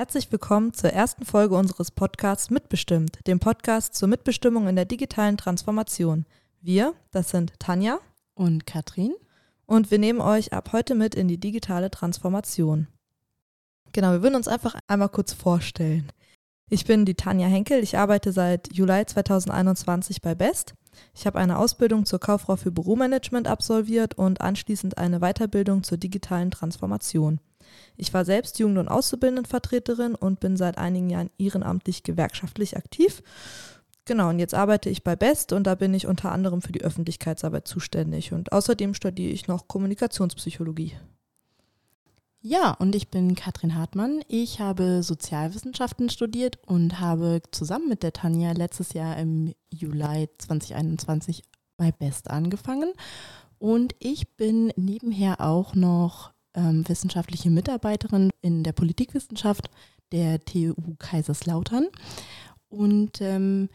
Herzlich 0.00 0.32
willkommen 0.32 0.72
zur 0.72 0.90
ersten 0.90 1.24
Folge 1.24 1.54
unseres 1.54 1.90
Podcasts 1.90 2.48
Mitbestimmt, 2.48 3.18
dem 3.26 3.38
Podcast 3.38 3.94
zur 3.94 4.08
Mitbestimmung 4.08 4.66
in 4.66 4.74
der 4.74 4.86
digitalen 4.86 5.36
Transformation. 5.36 6.24
Wir, 6.60 6.94
das 7.10 7.28
sind 7.28 7.52
Tanja 7.58 8.00
und 8.34 8.66
Katrin. 8.66 9.12
Und 9.66 9.90
wir 9.90 9.98
nehmen 9.98 10.20
euch 10.20 10.52
ab 10.52 10.72
heute 10.72 10.94
mit 10.94 11.14
in 11.14 11.28
die 11.28 11.38
digitale 11.38 11.90
Transformation. 11.90 12.88
Genau, 13.92 14.12
wir 14.12 14.22
würden 14.22 14.36
uns 14.36 14.48
einfach 14.48 14.76
einmal 14.86 15.08
kurz 15.08 15.32
vorstellen. 15.32 16.10
Ich 16.68 16.84
bin 16.84 17.04
die 17.04 17.14
Tanja 17.14 17.48
Henkel, 17.48 17.82
ich 17.82 17.98
arbeite 17.98 18.32
seit 18.32 18.72
Juli 18.72 19.04
2021 19.04 20.20
bei 20.20 20.36
Best. 20.36 20.74
Ich 21.14 21.26
habe 21.26 21.38
eine 21.38 21.58
Ausbildung 21.58 22.06
zur 22.06 22.20
Kauffrau 22.20 22.56
für 22.56 22.70
Büromanagement 22.70 23.48
absolviert 23.48 24.14
und 24.14 24.40
anschließend 24.40 24.98
eine 24.98 25.18
Weiterbildung 25.18 25.82
zur 25.82 25.98
digitalen 25.98 26.50
Transformation. 26.50 27.40
Ich 27.96 28.14
war 28.14 28.24
selbst 28.24 28.58
Jugend- 28.58 28.78
und 28.78 28.88
Auszubildendenvertreterin 28.88 30.14
und 30.14 30.40
bin 30.40 30.56
seit 30.56 30.78
einigen 30.78 31.10
Jahren 31.10 31.30
ehrenamtlich 31.38 32.02
gewerkschaftlich 32.02 32.76
aktiv. 32.76 33.22
Genau, 34.04 34.28
und 34.28 34.38
jetzt 34.38 34.54
arbeite 34.54 34.90
ich 34.90 35.04
bei 35.04 35.16
BEST 35.16 35.52
und 35.52 35.66
da 35.66 35.74
bin 35.74 35.94
ich 35.94 36.06
unter 36.06 36.32
anderem 36.32 36.62
für 36.62 36.72
die 36.72 36.82
Öffentlichkeitsarbeit 36.82 37.68
zuständig. 37.68 38.32
Und 38.32 38.52
außerdem 38.52 38.94
studiere 38.94 39.32
ich 39.32 39.48
noch 39.48 39.68
Kommunikationspsychologie. 39.68 40.92
Ja, 42.42 42.72
und 42.72 42.94
ich 42.94 43.08
bin 43.08 43.34
Katrin 43.34 43.74
Hartmann. 43.74 44.22
Ich 44.26 44.60
habe 44.60 45.02
Sozialwissenschaften 45.02 46.08
studiert 46.08 46.58
und 46.66 46.98
habe 46.98 47.42
zusammen 47.50 47.90
mit 47.90 48.02
der 48.02 48.14
Tanja 48.14 48.52
letztes 48.52 48.94
Jahr 48.94 49.18
im 49.18 49.52
Juli 49.68 50.26
2021 50.38 51.42
bei 51.76 51.92
BEST 51.92 52.30
angefangen. 52.30 52.94
Und 53.58 53.94
ich 53.98 54.36
bin 54.36 54.72
nebenher 54.76 55.42
auch 55.42 55.74
noch 55.74 56.32
ähm, 56.54 56.88
wissenschaftliche 56.88 57.50
Mitarbeiterin 57.50 58.30
in 58.40 58.64
der 58.64 58.72
Politikwissenschaft 58.72 59.68
der 60.10 60.42
TU 60.42 60.74
Kaiserslautern. 60.98 61.88
Und 62.70 63.20
ähm, 63.20 63.68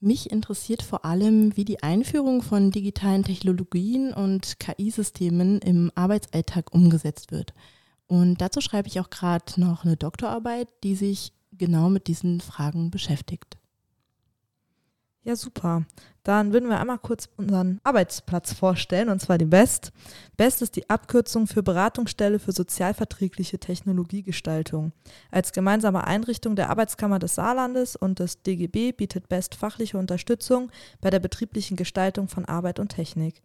mich 0.00 0.32
interessiert 0.32 0.82
vor 0.82 1.04
allem, 1.04 1.56
wie 1.56 1.64
die 1.64 1.84
Einführung 1.84 2.42
von 2.42 2.72
digitalen 2.72 3.22
Technologien 3.22 4.12
und 4.12 4.58
KI-Systemen 4.58 5.60
im 5.60 5.92
Arbeitsalltag 5.94 6.74
umgesetzt 6.74 7.30
wird. 7.30 7.54
Und 8.06 8.40
dazu 8.40 8.60
schreibe 8.60 8.88
ich 8.88 9.00
auch 9.00 9.10
gerade 9.10 9.60
noch 9.60 9.84
eine 9.84 9.96
Doktorarbeit, 9.96 10.68
die 10.82 10.94
sich 10.94 11.32
genau 11.52 11.88
mit 11.88 12.06
diesen 12.06 12.40
Fragen 12.40 12.90
beschäftigt. 12.90 13.56
Ja, 15.24 15.36
super. 15.36 15.86
Dann 16.22 16.52
würden 16.52 16.68
wir 16.68 16.78
einmal 16.78 16.98
kurz 16.98 17.30
unseren 17.38 17.80
Arbeitsplatz 17.82 18.52
vorstellen, 18.52 19.08
und 19.08 19.20
zwar 19.20 19.38
die 19.38 19.46
BEST. 19.46 19.90
BEST 20.36 20.60
ist 20.60 20.76
die 20.76 20.90
Abkürzung 20.90 21.46
für 21.46 21.62
Beratungsstelle 21.62 22.38
für 22.38 22.52
sozialverträgliche 22.52 23.58
Technologiegestaltung. 23.58 24.92
Als 25.30 25.52
gemeinsame 25.52 26.04
Einrichtung 26.04 26.56
der 26.56 26.68
Arbeitskammer 26.68 27.18
des 27.18 27.36
Saarlandes 27.36 27.96
und 27.96 28.18
des 28.18 28.42
DGB 28.42 28.92
bietet 28.92 29.30
BEST 29.30 29.54
fachliche 29.54 29.96
Unterstützung 29.96 30.70
bei 31.00 31.08
der 31.08 31.20
betrieblichen 31.20 31.78
Gestaltung 31.78 32.28
von 32.28 32.44
Arbeit 32.44 32.78
und 32.78 32.90
Technik. 32.90 33.40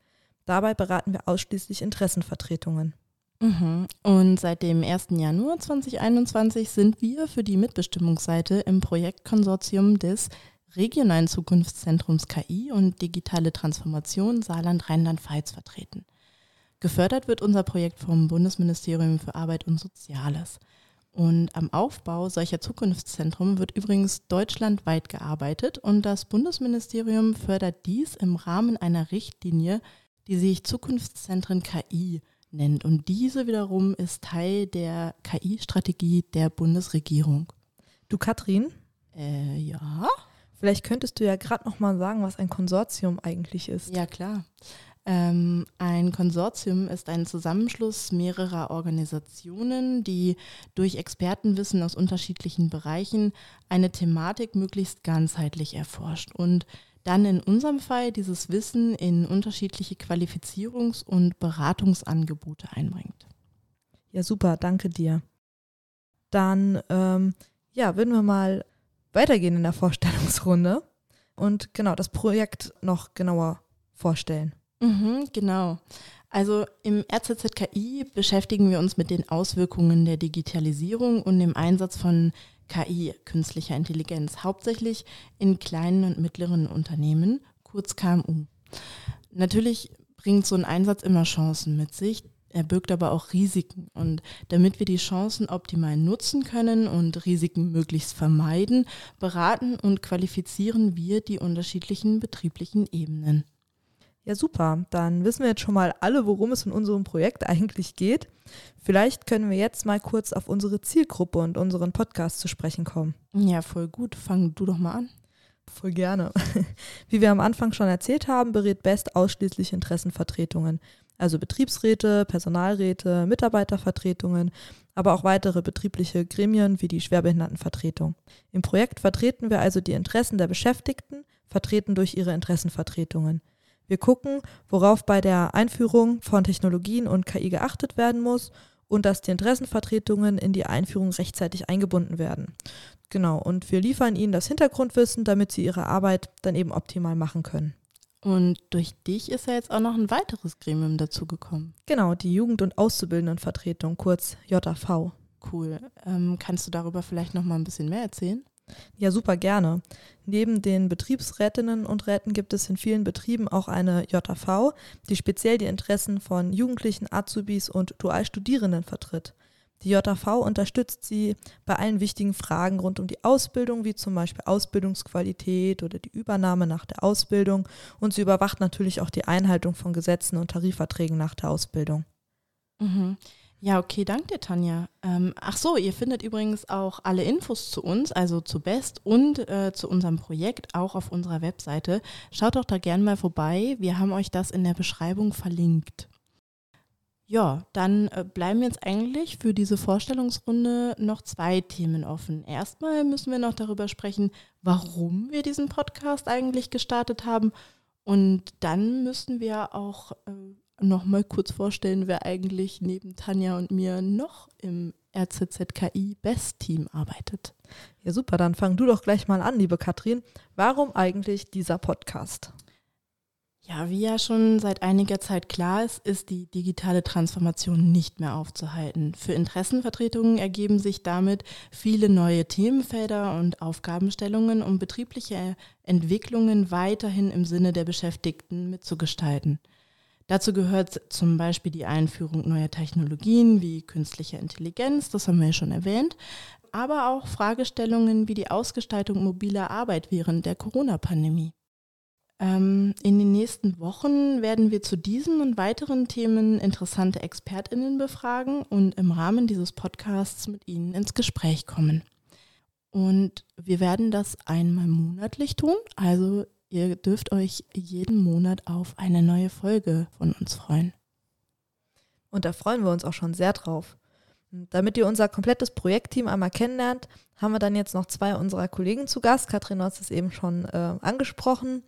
Dabei 0.46 0.74
beraten 0.74 1.14
wir 1.14 1.28
ausschließlich 1.28 1.82
Interessenvertretungen. 1.82 2.94
Mhm. 3.42 3.88
Und 4.04 4.40
seit 4.40 4.64
dem 4.64 4.84
1. 4.84 5.08
Januar 5.12 5.60
2021 5.60 6.70
sind 6.70 7.02
wir 7.02 7.28
für 7.28 7.44
die 7.44 7.56
Mitbestimmungsseite 7.56 8.56
im 8.62 8.82
Projektkonsortium 8.82 9.98
des 9.98 10.30
regionalen 10.76 11.28
Zukunftszentrums 11.28 12.28
KI 12.28 12.72
und 12.72 13.02
digitale 13.02 13.54
Transformation 13.54 14.42
Saarland-Rheinland-Pfalz 14.42 15.52
vertreten. 15.52 16.06
Gefördert 16.82 17.28
wird 17.28 17.42
unser 17.42 17.64
Projekt 17.64 18.00
vom 18.00 18.28
Bundesministerium 18.28 19.20
für 19.20 19.36
Arbeit 19.36 19.68
und 19.68 19.80
Soziales. 19.80 20.60
Und 21.12 21.56
am 21.56 21.74
Aufbau 21.74 22.30
solcher 22.30 22.62
Zukunftszentrum 22.62 23.58
wird 23.58 23.72
übrigens 23.76 24.28
deutschlandweit 24.28 25.10
gearbeitet 25.10 25.78
und 25.78 26.04
das 26.04 26.26
Bundesministerium 26.26 27.36
fördert 27.36 27.86
dies 27.86 28.16
im 28.16 28.36
Rahmen 28.36 28.78
einer 28.78 29.12
Richtlinie, 29.12 29.82
die 30.28 30.38
sich 30.38 30.64
Zukunftszentren 30.64 31.64
KI 31.64 32.22
nennt. 32.52 32.86
Und 32.86 33.08
diese 33.08 33.48
wiederum 33.48 33.94
ist 33.96 34.24
Teil 34.24 34.68
der 34.68 35.16
KI-Strategie 35.24 36.24
der 36.34 36.50
Bundesregierung. 36.50 37.52
Du, 38.08 38.18
Katrin? 38.18 38.72
Äh, 39.16 39.58
ja. 39.58 40.08
Vielleicht 40.60 40.84
könntest 40.84 41.20
du 41.20 41.26
ja 41.26 41.36
gerade 41.36 41.68
noch 41.68 41.80
mal 41.80 41.98
sagen, 41.98 42.22
was 42.22 42.38
ein 42.38 42.50
Konsortium 42.50 43.20
eigentlich 43.20 43.70
ist. 43.70 43.96
Ja, 43.96 44.06
klar. 44.06 44.44
Ähm, 45.06 45.66
ein 45.78 46.12
Konsortium 46.12 46.88
ist 46.88 47.10
ein 47.10 47.26
Zusammenschluss 47.26 48.12
mehrerer 48.12 48.70
Organisationen, 48.70 50.04
die 50.04 50.36
durch 50.76 50.96
Expertenwissen 50.96 51.82
aus 51.82 51.96
unterschiedlichen 51.96 52.70
Bereichen 52.70 53.32
eine 53.70 53.92
Thematik 53.92 54.56
möglichst 54.56 55.04
ganzheitlich 55.04 55.76
erforscht 55.76 56.36
und 56.36 56.66
dann 57.10 57.26
in 57.26 57.42
unserem 57.42 57.80
Fall 57.80 58.12
dieses 58.12 58.50
Wissen 58.50 58.94
in 58.94 59.26
unterschiedliche 59.26 59.96
Qualifizierungs- 59.96 61.04
und 61.04 61.40
Beratungsangebote 61.40 62.68
einbringt. 62.72 63.26
Ja, 64.12 64.22
super, 64.22 64.58
danke 64.58 64.90
dir. 64.90 65.24
Dann 66.30 66.84
ähm, 66.88 67.34
ja, 67.72 67.96
würden 67.96 68.14
wir 68.14 68.22
mal 68.22 68.64
weitergehen 69.12 69.56
in 69.56 69.64
der 69.64 69.74
Vorstellungsrunde 69.74 70.84
und 71.36 71.74
genau 71.74 71.96
das 71.96 72.10
Projekt 72.10 72.76
noch 72.82 73.16
genauer 73.16 73.60
vorstellen. 73.96 74.54
Mhm, 74.80 75.30
genau. 75.34 75.80
Also 76.30 76.68
im 76.84 77.04
RZZKI 77.12 78.06
beschäftigen 78.14 78.70
wir 78.70 78.78
uns 78.78 78.98
mit 78.98 79.10
den 79.10 79.28
Auswirkungen 79.30 80.06
der 80.06 80.18
Digitalisierung 80.18 81.24
und 81.24 81.40
dem 81.40 81.56
Einsatz 81.56 81.98
von 81.98 82.34
KI, 82.70 83.14
künstlicher 83.26 83.76
Intelligenz, 83.76 84.44
hauptsächlich 84.44 85.04
in 85.38 85.60
kleinen 85.60 86.06
und 86.06 86.20
mittleren 86.20 86.68
Unternehmen, 86.68 87.42
kurz 87.64 87.96
KMU. 87.96 88.46
Natürlich 89.32 89.92
bringt 90.16 90.46
so 90.46 90.56
ein 90.56 90.66
Einsatz 90.66 91.04
immer 91.04 91.24
Chancen 91.24 91.76
mit 91.76 91.94
sich, 91.94 92.24
er 92.50 92.64
birgt 92.64 92.92
aber 92.92 93.12
auch 93.12 93.34
Risiken. 93.34 93.90
Und 93.94 94.22
damit 94.48 94.80
wir 94.80 94.86
die 94.86 94.98
Chancen 94.98 95.48
optimal 95.48 95.98
nutzen 95.98 96.44
können 96.44 96.88
und 96.88 97.26
Risiken 97.26 97.72
möglichst 97.72 98.14
vermeiden, 98.14 98.86
beraten 99.20 99.76
und 99.76 100.02
qualifizieren 100.02 100.96
wir 100.96 101.22
die 101.22 101.40
unterschiedlichen 101.40 102.20
betrieblichen 102.20 102.88
Ebenen. 102.92 103.46
Ja, 104.30 104.36
super. 104.36 104.86
Dann 104.92 105.26
wissen 105.26 105.42
wir 105.42 105.50
jetzt 105.50 105.62
schon 105.62 105.74
mal 105.74 105.92
alle, 106.02 106.28
worum 106.28 106.52
es 106.52 106.64
in 106.64 106.72
unserem 106.72 107.04
Projekt 107.04 107.50
eigentlich 107.50 107.96
geht. 107.96 108.28
Vielleicht 108.80 109.26
können 109.26 109.50
wir 109.50 109.58
jetzt 109.58 109.88
mal 109.88 110.00
kurz 110.00 110.34
auf 110.34 110.48
unsere 110.48 110.82
Zielgruppe 110.82 111.40
und 111.40 111.58
unseren 111.58 111.94
Podcast 111.94 112.40
zu 112.40 112.48
sprechen 112.48 112.86
kommen. 112.86 113.16
Ja, 113.34 113.64
voll 113.64 113.88
gut. 113.88 114.14
Fang 114.14 114.54
du 114.54 114.68
doch 114.68 114.78
mal 114.78 114.92
an. 114.92 115.10
Voll 115.68 115.94
gerne. 115.94 116.32
Wie 117.10 117.22
wir 117.22 117.32
am 117.32 117.40
Anfang 117.40 117.74
schon 117.74 117.88
erzählt 117.88 118.28
haben, 118.28 118.52
berät 118.52 118.84
Best 118.84 119.16
ausschließlich 119.16 119.74
Interessenvertretungen 119.74 120.80
also 121.20 121.38
Betriebsräte, 121.38 122.24
Personalräte, 122.24 123.26
Mitarbeitervertretungen, 123.26 124.52
aber 124.96 125.14
auch 125.14 125.26
weitere 125.26 125.62
betriebliche 125.62 126.26
Gremien 126.26 126.82
wie 126.82 126.88
die 126.88 127.02
Schwerbehindertenvertretung. 127.02 128.16
Im 128.54 128.62
Projekt 128.62 129.02
vertreten 129.02 129.50
wir 129.50 129.60
also 129.60 129.82
die 129.82 129.92
Interessen 129.92 130.38
der 130.38 130.48
Beschäftigten, 130.48 131.26
vertreten 131.48 131.94
durch 131.94 132.16
ihre 132.16 132.34
Interessenvertretungen. 132.34 133.42
Wir 133.90 133.98
gucken, 133.98 134.42
worauf 134.70 135.04
bei 135.04 135.20
der 135.20 135.56
Einführung 135.56 136.22
von 136.22 136.44
Technologien 136.44 137.08
und 137.08 137.26
KI 137.26 137.50
geachtet 137.50 137.98
werden 137.98 138.22
muss 138.22 138.52
und 138.88 139.06
dass 139.06 139.22
die 139.22 139.32
Interessenvertretungen 139.32 140.38
in 140.38 140.54
die 140.54 140.66
Einführung 140.66 141.10
rechtzeitig 141.10 141.70
eingebunden 141.70 142.20
werden. 142.20 142.54
Genau, 143.10 143.40
und 143.40 143.72
wir 143.72 143.82
liefern 143.82 144.16
ihnen 144.16 144.32
das 144.32 144.48
Hintergrundwissen, 144.48 145.24
damit 145.24 145.52
sie 145.52 145.66
ihre 145.66 145.88
Arbeit 145.88 146.30
dann 146.44 146.54
eben 146.54 146.72
optimal 146.72 147.16
machen 147.16 147.42
können. 147.42 147.74
Und 148.22 148.60
durch 148.70 148.94
dich 149.08 149.32
ist 149.32 149.48
ja 149.48 149.54
jetzt 149.54 149.72
auch 149.72 149.80
noch 149.80 149.96
ein 149.96 150.12
weiteres 150.12 150.60
Gremium 150.60 150.98
dazugekommen. 150.98 151.74
Genau, 151.88 152.14
die 152.14 152.34
Jugend- 152.34 152.62
und 152.62 152.78
Auszubildendenvertretung, 152.78 153.98
kurz 153.98 154.38
JAV. 154.46 155.14
Cool. 155.52 155.80
Ähm, 156.06 156.38
kannst 156.38 156.68
du 156.68 156.72
darüber 156.72 157.02
vielleicht 157.02 157.34
noch 157.34 157.44
mal 157.44 157.56
ein 157.56 157.64
bisschen 157.64 157.90
mehr 157.90 158.04
erzählen? 158.04 158.44
Ja, 158.98 159.12
super 159.12 159.38
gerne. 159.38 159.82
Neben 160.26 160.62
den 160.62 160.90
Betriebsrätinnen 160.90 161.86
und 161.86 162.08
Räten 162.08 162.34
gibt 162.34 162.54
es 162.54 162.70
in 162.70 162.78
vielen 162.78 163.04
Betrieben 163.04 163.48
auch 163.48 163.68
eine 163.68 164.06
JAV, 164.10 164.74
die 165.10 165.16
speziell 165.16 165.58
die 165.58 165.66
Interessen 165.66 166.20
von 166.20 166.54
Jugendlichen, 166.54 167.08
Azubis 167.12 167.70
und 167.70 167.96
Dualstudierenden 167.98 168.84
vertritt. 168.84 169.34
Die 169.84 169.90
JAV 169.90 170.28
unterstützt 170.28 171.06
sie 171.06 171.38
bei 171.66 171.76
allen 171.76 172.02
wichtigen 172.02 172.34
Fragen 172.34 172.80
rund 172.80 173.00
um 173.00 173.08
die 173.08 173.24
Ausbildung, 173.24 173.86
wie 173.86 173.96
zum 173.96 174.14
Beispiel 174.14 174.44
Ausbildungsqualität 174.46 175.84
oder 175.84 176.00
die 176.00 176.12
Übernahme 176.12 176.68
nach 176.68 176.86
der 176.86 177.04
Ausbildung. 177.04 177.68
Und 178.00 178.14
sie 178.14 178.22
überwacht 178.22 178.60
natürlich 178.60 179.00
auch 179.00 179.10
die 179.10 179.26
Einhaltung 179.26 179.76
von 179.76 179.94
Gesetzen 179.94 180.38
und 180.38 180.52
Tarifverträgen 180.52 181.18
nach 181.18 181.34
der 181.34 181.50
Ausbildung. 181.50 182.04
Mhm. 182.80 183.18
Ja, 183.62 183.78
okay, 183.78 184.06
danke 184.06 184.28
dir, 184.28 184.40
Tanja. 184.40 184.88
Ähm, 185.04 185.34
ach 185.40 185.58
so, 185.58 185.76
ihr 185.76 185.92
findet 185.92 186.24
übrigens 186.24 186.70
auch 186.70 187.02
alle 187.04 187.24
Infos 187.24 187.72
zu 187.72 187.84
uns, 187.84 188.14
also 188.14 188.40
zu 188.40 188.62
Best 188.62 189.06
und 189.06 189.50
äh, 189.50 189.74
zu 189.74 189.90
unserem 189.90 190.16
Projekt 190.16 190.74
auch 190.76 190.96
auf 190.96 191.12
unserer 191.12 191.42
Webseite. 191.42 192.02
Schaut 192.32 192.56
doch 192.56 192.64
da 192.64 192.78
gerne 192.78 193.04
mal 193.04 193.18
vorbei. 193.18 193.76
Wir 193.78 194.00
haben 194.00 194.14
euch 194.14 194.32
das 194.32 194.50
in 194.50 194.64
der 194.64 194.76
Beschreibung 194.76 195.34
verlinkt. 195.34 196.08
Ja, 197.26 197.66
dann 197.74 198.08
äh, 198.08 198.24
bleiben 198.24 198.64
jetzt 198.64 198.82
eigentlich 198.84 199.38
für 199.40 199.54
diese 199.54 199.76
Vorstellungsrunde 199.76 200.96
noch 200.98 201.22
zwei 201.22 201.60
Themen 201.60 202.06
offen. 202.06 202.46
Erstmal 202.46 203.04
müssen 203.04 203.30
wir 203.30 203.40
noch 203.40 203.54
darüber 203.54 203.90
sprechen, 203.90 204.32
warum 204.62 205.28
wir 205.32 205.44
diesen 205.44 205.68
Podcast 205.68 206.30
eigentlich 206.30 206.70
gestartet 206.70 207.26
haben. 207.26 207.52
Und 208.06 208.46
dann 208.62 209.04
müssen 209.04 209.42
wir 209.42 209.76
auch 209.76 210.14
äh, 210.26 210.56
noch 210.82 211.06
mal 211.06 211.24
kurz 211.24 211.52
vorstellen, 211.52 212.08
wer 212.08 212.26
eigentlich 212.26 212.82
neben 212.82 213.16
Tanja 213.16 213.58
und 213.58 213.72
mir 213.72 214.02
noch 214.02 214.50
im 214.62 214.94
RZZKI 215.18 216.18
Best 216.22 216.60
Team 216.60 216.88
arbeitet. 216.92 217.54
Ja, 218.04 218.12
super, 218.12 218.38
dann 218.38 218.56
fang 218.56 218.78
du 218.78 218.86
doch 218.86 219.02
gleich 219.02 219.28
mal 219.28 219.42
an, 219.42 219.58
liebe 219.58 219.78
Katrin. 219.78 220.24
Warum 220.56 220.96
eigentlich 220.96 221.52
dieser 221.52 221.78
Podcast? 221.78 222.54
Ja, 223.70 223.88
wie 223.88 224.00
ja 224.00 224.18
schon 224.18 224.60
seit 224.60 224.82
einiger 224.82 225.20
Zeit 225.20 225.48
klar 225.48 225.84
ist, 225.84 226.00
ist 226.00 226.32
die 226.32 226.48
digitale 226.48 227.04
Transformation 227.04 227.92
nicht 227.92 228.20
mehr 228.20 228.34
aufzuhalten. 228.34 229.14
Für 229.14 229.34
Interessenvertretungen 229.34 230.40
ergeben 230.40 230.80
sich 230.80 231.04
damit 231.04 231.44
viele 231.70 232.10
neue 232.10 232.46
Themenfelder 232.48 233.38
und 233.38 233.62
Aufgabenstellungen, 233.62 234.64
um 234.64 234.80
betriebliche 234.80 235.56
Entwicklungen 235.84 236.72
weiterhin 236.72 237.30
im 237.30 237.46
Sinne 237.46 237.72
der 237.72 237.84
Beschäftigten 237.84 238.72
mitzugestalten. 238.72 239.60
Dazu 240.30 240.54
gehört 240.54 241.02
zum 241.10 241.38
Beispiel 241.38 241.72
die 241.72 241.88
Einführung 241.88 242.48
neuer 242.48 242.70
Technologien 242.70 243.64
wie 243.64 243.82
künstliche 243.82 244.38
Intelligenz, 244.38 245.10
das 245.10 245.28
haben 245.28 245.40
wir 245.40 245.48
ja 245.48 245.54
schon 245.54 245.72
erwähnt, 245.72 246.16
aber 246.72 247.10
auch 247.10 247.26
Fragestellungen 247.26 248.28
wie 248.28 248.36
die 248.36 248.52
Ausgestaltung 248.52 249.24
mobiler 249.24 249.72
Arbeit 249.72 250.12
während 250.12 250.46
der 250.46 250.54
Corona-Pandemie. 250.54 251.54
Ähm, 252.40 252.94
in 253.02 253.18
den 253.18 253.32
nächsten 253.32 253.80
Wochen 253.80 254.44
werden 254.44 254.70
wir 254.70 254.84
zu 254.84 254.98
diesen 254.98 255.42
und 255.42 255.58
weiteren 255.58 256.08
Themen 256.08 256.60
interessante 256.60 257.24
Expertinnen 257.24 257.98
befragen 257.98 258.62
und 258.62 259.00
im 259.00 259.12
Rahmen 259.12 259.48
dieses 259.48 259.72
Podcasts 259.72 260.48
mit 260.48 260.62
ihnen 260.68 260.94
ins 260.94 261.16
Gespräch 261.16 261.66
kommen. 261.66 262.04
Und 262.92 263.46
wir 263.58 263.80
werden 263.80 264.12
das 264.12 264.38
einmal 264.46 264.88
monatlich 264.88 265.56
tun, 265.56 265.76
also 265.96 266.46
Ihr 266.70 266.96
dürft 266.96 267.32
euch 267.32 267.64
jeden 267.74 268.18
Monat 268.18 268.68
auf 268.68 268.94
eine 268.98 269.24
neue 269.24 269.50
Folge 269.50 270.08
von 270.18 270.34
uns 270.34 270.54
freuen. 270.54 270.94
Und 272.30 272.46
da 272.46 272.54
freuen 272.54 272.84
wir 272.84 272.92
uns 272.92 273.04
auch 273.04 273.14
schon 273.14 273.34
sehr 273.34 273.54
drauf. 273.54 273.98
damit 274.52 274.98
ihr 274.98 275.06
unser 275.06 275.30
komplettes 275.30 275.70
Projektteam 275.72 276.28
einmal 276.28 276.50
kennenlernt, 276.50 277.08
haben 277.36 277.52
wir 277.52 277.60
dann 277.60 277.76
jetzt 277.76 277.94
noch 277.94 278.08
zwei 278.08 278.36
unserer 278.36 278.68
Kollegen 278.68 279.06
zu 279.06 279.22
Gast. 279.22 279.48
Katrin 279.48 279.82
hat 279.82 280.00
es 280.02 280.10
eben 280.10 280.32
schon 280.32 280.66
äh, 280.66 280.96
angesprochen. 281.02 281.84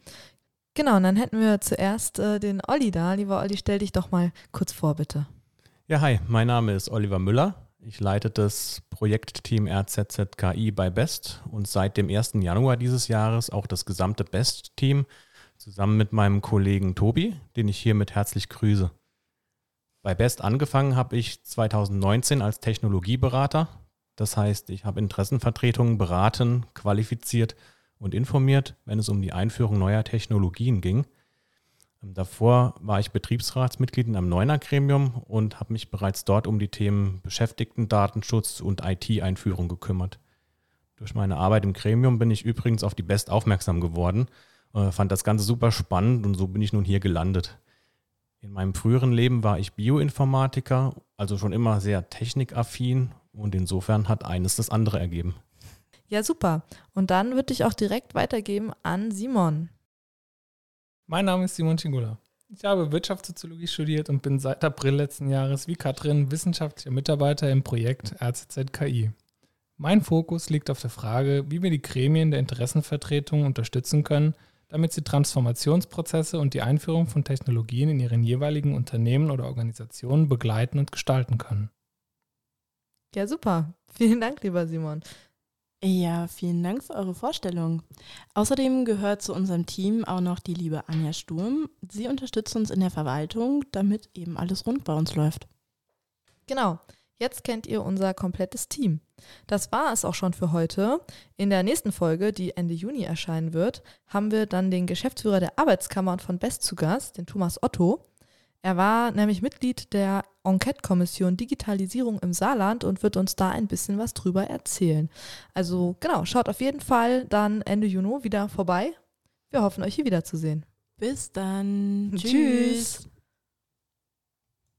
Genau, 0.75 0.97
und 0.97 1.03
dann 1.03 1.15
hätten 1.15 1.39
wir 1.39 1.59
zuerst 1.59 2.19
äh, 2.19 2.39
den 2.39 2.61
Olli 2.67 2.91
da. 2.91 3.15
Lieber 3.15 3.39
Olli, 3.39 3.57
stell 3.57 3.79
dich 3.79 3.91
doch 3.91 4.11
mal 4.11 4.31
kurz 4.51 4.71
vor, 4.71 4.95
bitte. 4.95 5.25
Ja, 5.87 6.01
hi, 6.01 6.19
mein 6.27 6.47
Name 6.47 6.73
ist 6.73 6.89
Oliver 6.89 7.17
Müller. 7.19 7.55
Ich 7.83 7.99
leite 7.99 8.29
das 8.29 8.83
Projektteam 8.91 9.67
RZZKI 9.67 10.69
bei 10.69 10.91
BEST 10.91 11.41
und 11.49 11.67
seit 11.67 11.97
dem 11.97 12.09
1. 12.09 12.33
Januar 12.35 12.77
dieses 12.77 13.07
Jahres 13.07 13.49
auch 13.49 13.65
das 13.65 13.85
gesamte 13.85 14.23
BEST-Team 14.23 15.07
zusammen 15.57 15.97
mit 15.97 16.13
meinem 16.13 16.41
Kollegen 16.41 16.93
Tobi, 16.93 17.35
den 17.55 17.67
ich 17.67 17.79
hiermit 17.79 18.13
herzlich 18.13 18.49
grüße. 18.49 18.91
Bei 20.03 20.13
BEST 20.13 20.41
angefangen 20.41 20.95
habe 20.95 21.17
ich 21.17 21.43
2019 21.43 22.43
als 22.43 22.59
Technologieberater. 22.59 23.67
Das 24.15 24.37
heißt, 24.37 24.69
ich 24.69 24.85
habe 24.85 24.99
Interessenvertretungen 24.99 25.97
beraten, 25.97 26.67
qualifiziert 26.75 27.55
und 27.97 28.13
informiert, 28.13 28.75
wenn 28.85 28.99
es 28.99 29.09
um 29.09 29.23
die 29.23 29.33
Einführung 29.33 29.79
neuer 29.79 30.03
Technologien 30.03 30.81
ging. 30.81 31.07
Ähm, 32.03 32.13
davor 32.13 32.75
war 32.79 32.99
ich 32.99 33.11
Betriebsratsmitglied 33.11 34.07
in 34.07 34.15
einem 34.15 34.29
Neuner-Gremium 34.29 35.21
und 35.27 35.59
habe 35.59 35.73
mich 35.73 35.89
bereits 35.89 36.25
dort 36.25 36.47
um 36.47 36.59
die 36.59 36.69
Themen 36.69 37.21
Beschäftigten-Datenschutz 37.23 38.61
und 38.61 38.83
IT-Einführung 38.83 39.67
gekümmert. 39.67 40.19
Durch 40.97 41.15
meine 41.15 41.37
Arbeit 41.37 41.63
im 41.63 41.73
Gremium 41.73 42.19
bin 42.19 42.29
ich 42.29 42.45
übrigens 42.45 42.83
auf 42.83 42.93
die 42.93 43.03
Best 43.03 43.29
aufmerksam 43.29 43.81
geworden, 43.81 44.27
äh, 44.73 44.91
fand 44.91 45.11
das 45.11 45.23
Ganze 45.23 45.43
super 45.43 45.71
spannend 45.71 46.25
und 46.25 46.35
so 46.35 46.47
bin 46.47 46.61
ich 46.61 46.73
nun 46.73 46.85
hier 46.85 46.99
gelandet. 46.99 47.57
In 48.41 48.51
meinem 48.51 48.73
früheren 48.73 49.11
Leben 49.11 49.43
war 49.43 49.59
ich 49.59 49.73
Bioinformatiker, 49.73 50.95
also 51.17 51.37
schon 51.37 51.53
immer 51.53 51.79
sehr 51.79 52.09
technikaffin 52.09 53.11
und 53.33 53.53
insofern 53.53 54.07
hat 54.09 54.25
eines 54.25 54.55
das 54.55 54.69
andere 54.69 54.99
ergeben. 54.99 55.35
Ja, 56.07 56.23
super. 56.23 56.63
Und 56.93 57.11
dann 57.11 57.35
würde 57.35 57.53
ich 57.53 57.63
auch 57.63 57.73
direkt 57.73 58.15
weitergeben 58.15 58.71
an 58.83 59.11
Simon. 59.11 59.69
Mein 61.11 61.25
Name 61.25 61.43
ist 61.43 61.57
Simon 61.57 61.75
Chingula. 61.75 62.17
Ich 62.47 62.63
habe 62.63 62.93
Wirtschaftssoziologie 62.93 63.67
studiert 63.67 64.07
und 64.07 64.21
bin 64.21 64.39
seit 64.39 64.63
April 64.63 64.95
letzten 64.95 65.27
Jahres 65.27 65.67
wie 65.67 65.75
Katrin 65.75 66.31
wissenschaftlicher 66.31 66.89
Mitarbeiter 66.89 67.51
im 67.51 67.63
Projekt 67.63 68.15
RZZKI. 68.21 69.11
Mein 69.75 69.99
Fokus 70.03 70.49
liegt 70.49 70.69
auf 70.69 70.79
der 70.79 70.89
Frage, 70.89 71.43
wie 71.49 71.61
wir 71.61 71.69
die 71.69 71.81
Gremien 71.81 72.31
der 72.31 72.39
Interessenvertretung 72.39 73.43
unterstützen 73.43 74.05
können, 74.05 74.35
damit 74.69 74.93
sie 74.93 75.01
Transformationsprozesse 75.01 76.39
und 76.39 76.53
die 76.53 76.61
Einführung 76.61 77.07
von 77.07 77.25
Technologien 77.25 77.89
in 77.89 77.99
ihren 77.99 78.23
jeweiligen 78.23 78.73
Unternehmen 78.73 79.31
oder 79.31 79.47
Organisationen 79.47 80.29
begleiten 80.29 80.79
und 80.79 80.93
gestalten 80.93 81.37
können. 81.37 81.71
Ja, 83.13 83.27
super. 83.27 83.73
Vielen 83.93 84.21
Dank, 84.21 84.41
lieber 84.43 84.65
Simon. 84.65 85.01
Ja, 85.83 86.27
vielen 86.27 86.61
Dank 86.61 86.83
für 86.83 86.93
eure 86.93 87.15
Vorstellung. 87.15 87.81
Außerdem 88.35 88.85
gehört 88.85 89.23
zu 89.23 89.33
unserem 89.33 89.65
Team 89.65 90.05
auch 90.05 90.21
noch 90.21 90.37
die 90.37 90.53
liebe 90.53 90.87
Anja 90.87 91.11
Sturm. 91.11 91.69
Sie 91.89 92.07
unterstützt 92.07 92.55
uns 92.55 92.69
in 92.69 92.81
der 92.81 92.91
Verwaltung, 92.91 93.63
damit 93.71 94.09
eben 94.13 94.37
alles 94.37 94.67
rund 94.67 94.83
bei 94.83 94.93
uns 94.93 95.15
läuft. 95.15 95.47
Genau. 96.45 96.79
Jetzt 97.17 97.43
kennt 97.43 97.67
ihr 97.67 97.83
unser 97.83 98.13
komplettes 98.15 98.67
Team. 98.67 98.99
Das 99.45 99.71
war 99.71 99.93
es 99.93 100.05
auch 100.05 100.15
schon 100.15 100.33
für 100.33 100.51
heute. 100.51 101.01
In 101.37 101.51
der 101.51 101.61
nächsten 101.61 101.91
Folge, 101.91 102.31
die 102.31 102.57
Ende 102.57 102.73
Juni 102.73 103.03
erscheinen 103.03 103.53
wird, 103.53 103.83
haben 104.07 104.31
wir 104.31 104.47
dann 104.47 104.71
den 104.71 104.87
Geschäftsführer 104.87 105.39
der 105.39 105.59
Arbeitskammern 105.59 106.19
von 106.19 106.39
Best 106.39 106.63
zu 106.63 106.75
Gast, 106.75 107.17
den 107.17 107.27
Thomas 107.27 107.61
Otto. 107.61 108.10
Er 108.63 108.77
war 108.77 109.11
nämlich 109.11 109.41
Mitglied 109.41 109.91
der 109.93 110.23
Enquete-Kommission 110.43 111.37
Digitalisierung 111.37 112.19
im 112.19 112.33
Saarland 112.33 112.83
und 112.83 113.01
wird 113.01 113.17
uns 113.17 113.35
da 113.35 113.49
ein 113.49 113.67
bisschen 113.67 113.97
was 113.97 114.13
drüber 114.13 114.45
erzählen. 114.45 115.09
Also 115.53 115.95
genau, 115.99 116.25
schaut 116.25 116.47
auf 116.47 116.61
jeden 116.61 116.81
Fall 116.81 117.25
dann 117.25 117.61
Ende 117.61 117.87
Juni 117.87 118.23
wieder 118.23 118.49
vorbei. 118.49 118.93
Wir 119.49 119.63
hoffen, 119.63 119.83
euch 119.83 119.95
hier 119.95 120.05
wiederzusehen. 120.05 120.65
Bis 120.97 121.31
dann. 121.31 122.13
Tschüss. 122.15 123.07